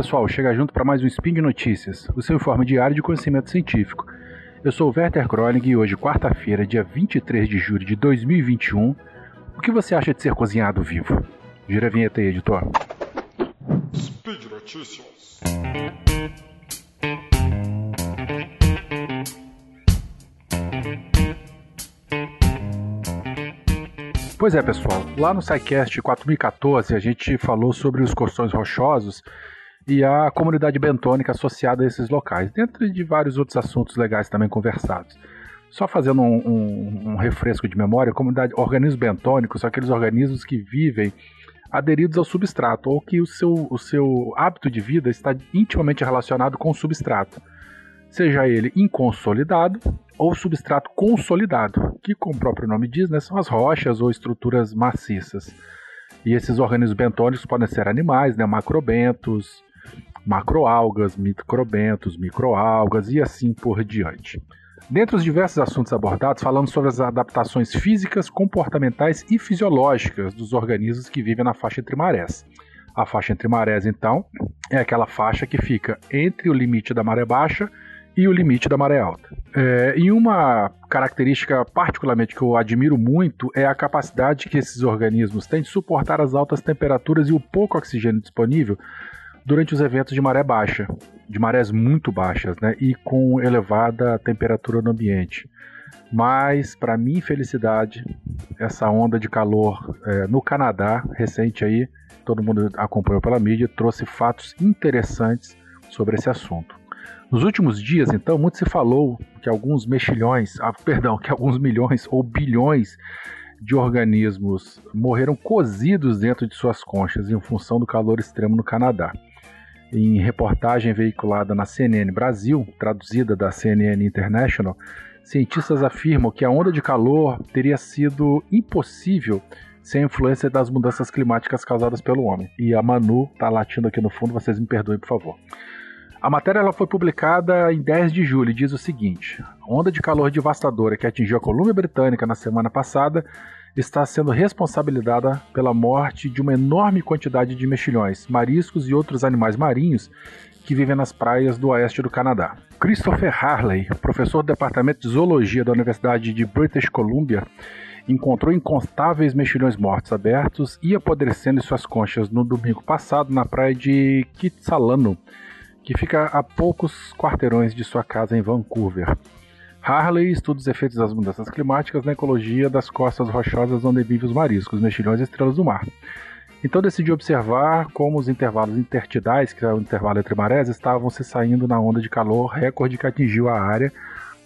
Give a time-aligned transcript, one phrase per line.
[0.00, 3.50] pessoal, chega junto para mais um Spin de Notícias, o seu informe diário de conhecimento
[3.50, 4.06] científico.
[4.64, 8.96] Eu sou o Werther Kroling e hoje, quarta-feira, dia 23 de julho de 2021,
[9.58, 11.22] o que você acha de ser cozinhado vivo?
[11.68, 12.70] Gira a vinheta aí, editor.
[13.94, 15.38] Speed Notícias.
[24.38, 25.04] Pois é, pessoal.
[25.18, 29.22] Lá no SciCast 4014 a gente falou sobre os costões rochosos
[29.90, 34.48] e a comunidade bentônica associada a esses locais, dentro de vários outros assuntos legais também
[34.48, 35.18] conversados.
[35.68, 40.58] Só fazendo um, um, um refresco de memória, comunidade organismos bentônicos são aqueles organismos que
[40.58, 41.12] vivem
[41.72, 46.56] aderidos ao substrato ou que o seu, o seu hábito de vida está intimamente relacionado
[46.56, 47.42] com o substrato,
[48.08, 49.80] seja ele inconsolidado
[50.16, 54.72] ou substrato consolidado, que, como o próprio nome diz, né, são as rochas ou estruturas
[54.72, 55.52] maciças.
[56.24, 59.64] E esses organismos bentônicos podem ser animais, né, macrobentos,
[60.26, 64.40] macroalgas, microbentos, microalgas e assim por diante.
[64.88, 71.08] Dentre os diversos assuntos abordados, falamos sobre as adaptações físicas, comportamentais e fisiológicas dos organismos
[71.08, 72.44] que vivem na faixa entre marés.
[72.94, 74.24] A faixa entre marés, então,
[74.70, 77.70] é aquela faixa que fica entre o limite da maré baixa
[78.16, 79.28] e o limite da maré alta.
[79.54, 85.46] É, e uma característica particularmente que eu admiro muito é a capacidade que esses organismos
[85.46, 88.76] têm de suportar as altas temperaturas e o pouco oxigênio disponível
[89.44, 90.86] durante os eventos de maré baixa,
[91.28, 95.48] de marés muito baixas, né, e com elevada temperatura no ambiente.
[96.12, 98.04] Mas, para minha infelicidade,
[98.58, 101.88] essa onda de calor é, no Canadá, recente aí,
[102.24, 105.56] todo mundo acompanhou pela mídia, trouxe fatos interessantes
[105.88, 106.78] sobre esse assunto.
[107.30, 112.08] Nos últimos dias, então, muito se falou que alguns mexilhões, ah, perdão, que alguns milhões
[112.10, 112.96] ou bilhões
[113.60, 119.12] de organismos morreram cozidos dentro de suas conchas em função do calor extremo no Canadá.
[119.92, 124.76] Em reportagem veiculada na CNN Brasil, traduzida da CNN International,
[125.24, 129.42] cientistas afirmam que a onda de calor teria sido impossível
[129.82, 132.48] sem a influência das mudanças climáticas causadas pelo homem.
[132.56, 135.36] E a Manu tá latindo aqui no fundo, vocês me perdoem, por favor.
[136.22, 139.90] A matéria ela foi publicada em 10 de julho e diz o seguinte: a onda
[139.90, 143.24] de calor devastadora que atingiu a Colômbia Britânica na semana passada
[143.76, 149.56] está sendo responsabilizada pela morte de uma enorme quantidade de mexilhões, mariscos e outros animais
[149.56, 150.10] marinhos
[150.64, 152.56] que vivem nas praias do oeste do Canadá.
[152.78, 157.46] Christopher Harley, professor do Departamento de Zoologia da Universidade de British Columbia,
[158.08, 163.74] encontrou incontáveis mexilhões mortos abertos e apodrecendo em suas conchas no domingo passado na praia
[163.74, 165.16] de Kitsalano,
[165.82, 169.16] que fica a poucos quarteirões de sua casa em Vancouver.
[169.82, 174.34] Harley estuda os efeitos das mudanças climáticas na ecologia das costas rochosas onde vivem os
[174.34, 175.86] mariscos, mexilhões e estrelas do mar.
[176.62, 181.24] Então decidiu observar como os intervalos intertidais, que é o intervalo entre marés, estavam se
[181.24, 183.90] saindo na onda de calor recorde que atingiu a área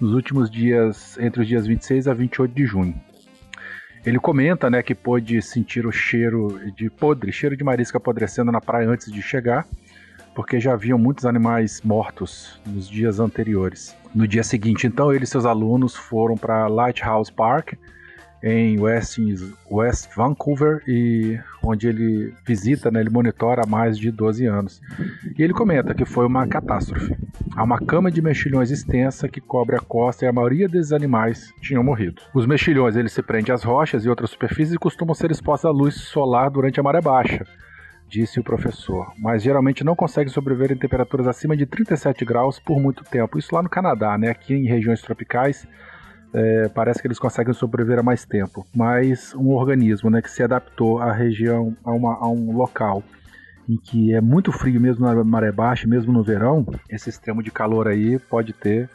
[0.00, 2.94] nos últimos dias, entre os dias 26 a 28 de junho.
[4.06, 8.60] Ele comenta né, que pôde sentir o cheiro de podre, cheiro de marisco apodrecendo na
[8.60, 9.66] praia antes de chegar,
[10.34, 13.96] porque já haviam muitos animais mortos nos dias anteriores.
[14.14, 17.74] No dia seguinte, então, ele e seus alunos foram para Lighthouse Park,
[18.46, 19.18] em West,
[19.70, 24.82] West Vancouver, e onde ele visita, né, ele monitora há mais de 12 anos.
[25.38, 27.16] E ele comenta que foi uma catástrofe.
[27.56, 31.54] Há uma cama de mexilhões extensa que cobre a costa e a maioria desses animais
[31.62, 32.20] tinham morrido.
[32.34, 35.72] Os mexilhões eles se prendem às rochas e outras superfícies e costumam ser expostos à
[35.72, 37.46] luz solar durante a maré baixa
[38.14, 42.80] disse o professor, mas geralmente não conseguem sobreviver em temperaturas acima de 37 graus por
[42.80, 43.36] muito tempo.
[43.36, 44.30] Isso lá no Canadá, né?
[44.30, 45.66] Aqui em regiões tropicais,
[46.32, 48.64] é, parece que eles conseguem sobreviver a mais tempo.
[48.72, 53.02] Mas um organismo né, que se adaptou à região, a, uma, a um local
[53.68, 57.50] em que é muito frio mesmo na maré baixa, mesmo no verão, esse extremo de
[57.50, 58.88] calor aí pode ter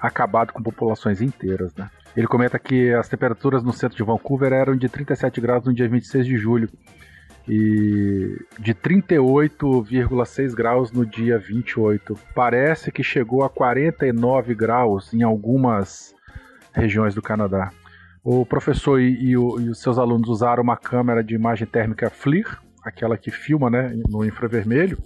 [0.00, 1.88] acabado com populações inteiras, né?
[2.16, 5.88] Ele comenta que as temperaturas no centro de Vancouver eram de 37 graus no dia
[5.88, 6.68] 26 de julho
[7.48, 12.16] e de 38,6 graus no dia 28.
[12.34, 16.14] Parece que chegou a 49 graus em algumas
[16.72, 17.72] regiões do Canadá.
[18.24, 22.58] O professor e, e, e os seus alunos usaram uma câmera de imagem térmica FLIR,
[22.84, 24.96] aquela que filma né, no infravermelho,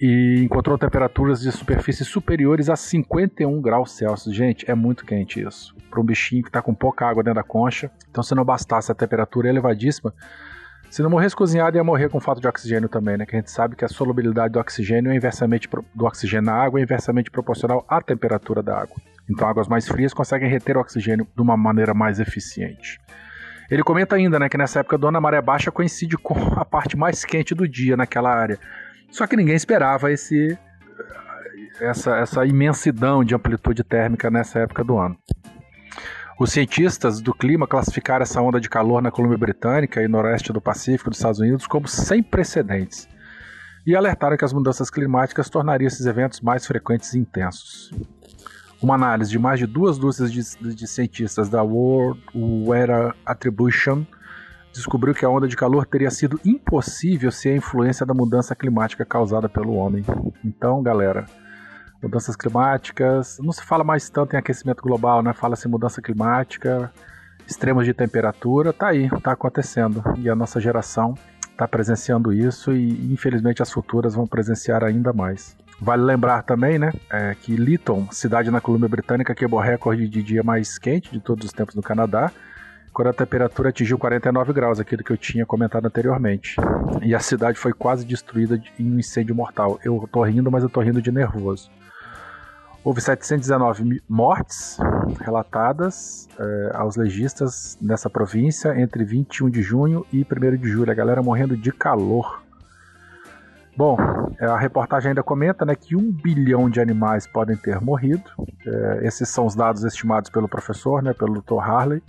[0.00, 4.34] e encontrou temperaturas de superfície superiores a 51 graus Celsius.
[4.34, 5.74] Gente, é muito quente isso.
[5.90, 7.90] Para um bichinho que está com pouca água dentro da concha.
[8.08, 10.14] Então, se não bastasse a temperatura elevadíssima,
[10.90, 13.26] se não morresse cozinhado, ia morrer com falta de oxigênio também, né?
[13.26, 16.80] Que a gente sabe que a solubilidade do oxigênio é inversamente do oxigênio na água
[16.80, 18.96] é inversamente proporcional à temperatura da água.
[19.30, 22.98] Então, águas mais frias conseguem reter o oxigênio de uma maneira mais eficiente.
[23.70, 27.24] Ele comenta ainda, né, que nessa época dona maré baixa coincide com a parte mais
[27.24, 28.58] quente do dia naquela área.
[29.10, 30.58] Só que ninguém esperava esse
[31.80, 35.16] essa, essa imensidão de amplitude térmica nessa época do ano.
[36.38, 40.60] Os cientistas do clima classificaram essa onda de calor na Colômbia Britânica e noroeste do
[40.60, 43.08] Pacífico dos Estados Unidos como sem precedentes
[43.84, 47.90] e alertaram que as mudanças climáticas tornariam esses eventos mais frequentes e intensos.
[48.80, 54.04] Uma análise de mais de duas dúzias de, de cientistas da World Weather Attribution
[54.72, 59.04] descobriu que a onda de calor teria sido impossível sem a influência da mudança climática
[59.04, 60.04] causada pelo homem.
[60.44, 61.26] Então, galera,
[62.02, 63.38] mudanças climáticas.
[63.40, 65.32] Não se fala mais tanto em aquecimento global, né?
[65.32, 66.92] Fala-se em mudança climática,
[67.46, 68.72] extremos de temperatura.
[68.72, 70.02] Tá aí, tá acontecendo.
[70.16, 71.14] E a nossa geração
[71.58, 75.56] está presenciando isso e infelizmente as futuras vão presenciar ainda mais.
[75.80, 80.42] Vale lembrar também, né, é, que Lytton, cidade na Colômbia Britânica, quebrou recorde de dia
[80.42, 82.32] mais quente de todos os tempos no Canadá,
[82.92, 86.56] quando a temperatura atingiu 49 graus, aquilo que eu tinha comentado anteriormente.
[87.00, 89.78] E a cidade foi quase destruída em um incêndio mortal.
[89.84, 91.70] Eu tô rindo, mas eu tô rindo de nervoso.
[92.84, 94.78] Houve 719 mortes
[95.20, 100.90] relatadas é, aos legistas nessa província entre 21 de junho e 1 de julho.
[100.90, 102.42] A galera morrendo de calor.
[103.78, 103.96] Bom,
[104.40, 108.28] eh, a reportagem ainda comenta né, que um bilhão de animais podem ter morrido.
[108.66, 111.60] É, esses são os dados estimados pelo professor, né, pelo Dr.
[111.60, 112.02] Harley,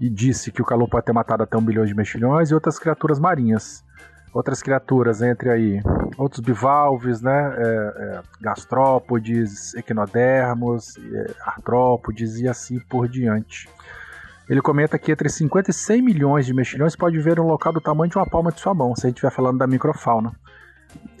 [0.00, 2.78] e disse que o calor pode ter matado até um bilhão de mexilhões e outras
[2.78, 3.84] criaturas marinhas
[4.32, 5.82] outras criaturas entre aí
[6.16, 13.68] outros bivalves, né, é, é, gastrópodes, equinodermos, é, artrópodes e assim por diante.
[14.48, 17.80] Ele comenta que entre 50 e 100 milhões de mexilhões pode viver um local do
[17.80, 20.32] tamanho de uma palma de sua mão, se a gente estiver falando da microfauna.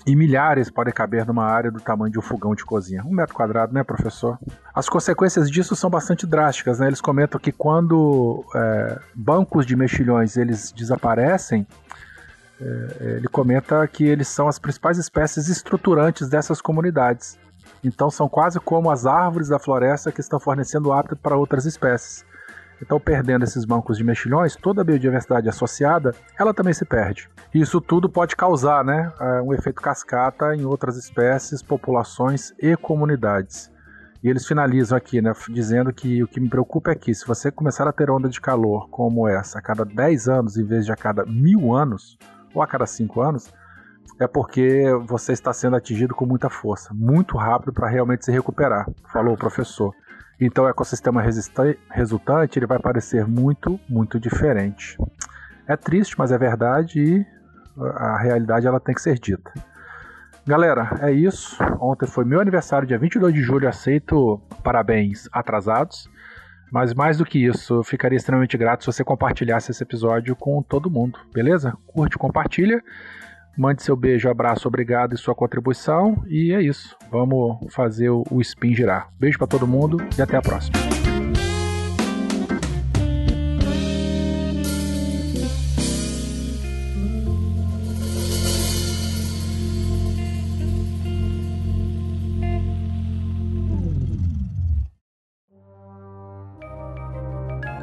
[0.04, 3.04] E milhares podem caber numa área do tamanho de um fogão de cozinha.
[3.04, 4.36] Um metro quadrado, né, professor?
[4.74, 6.88] As consequências disso são bastante drásticas, né?
[6.88, 11.66] Eles comentam que quando é, bancos de mexilhões eles desaparecem,
[13.00, 17.38] é, ele comenta que eles são as principais espécies estruturantes dessas comunidades.
[17.82, 22.24] Então são quase como as árvores da floresta que estão fornecendo hábitat para outras espécies.
[22.80, 27.30] Então, perdendo esses bancos de mexilhões, toda a biodiversidade associada, ela também se perde.
[27.54, 32.76] E isso tudo pode causar né, é, um efeito cascata em outras espécies, populações e
[32.76, 33.70] comunidades.
[34.20, 37.52] E eles finalizam aqui, né, dizendo que o que me preocupa é que se você
[37.52, 40.90] começar a ter onda de calor como essa a cada 10 anos em vez de
[40.90, 42.18] a cada mil anos,
[42.54, 43.52] ou a cada cinco anos,
[44.20, 48.86] é porque você está sendo atingido com muita força, muito rápido para realmente se recuperar,
[49.12, 49.92] falou o professor.
[50.40, 51.22] Então o ecossistema
[51.90, 54.96] resultante ele vai parecer muito, muito diferente.
[55.66, 57.26] É triste, mas é verdade e
[57.78, 59.52] a realidade ela tem que ser dita.
[60.44, 61.56] Galera, é isso.
[61.80, 63.68] Ontem foi meu aniversário, dia 22 de julho.
[63.68, 66.10] Aceito parabéns atrasados.
[66.72, 70.62] Mas mais do que isso, eu ficaria extremamente grato se você compartilhasse esse episódio com
[70.62, 71.76] todo mundo, beleza?
[71.86, 72.82] Curte, compartilha,
[73.58, 76.24] mande seu beijo, abraço, obrigado e sua contribuição.
[76.26, 76.96] E é isso.
[77.10, 79.10] Vamos fazer o spin girar.
[79.20, 80.91] Beijo para todo mundo e até a próxima.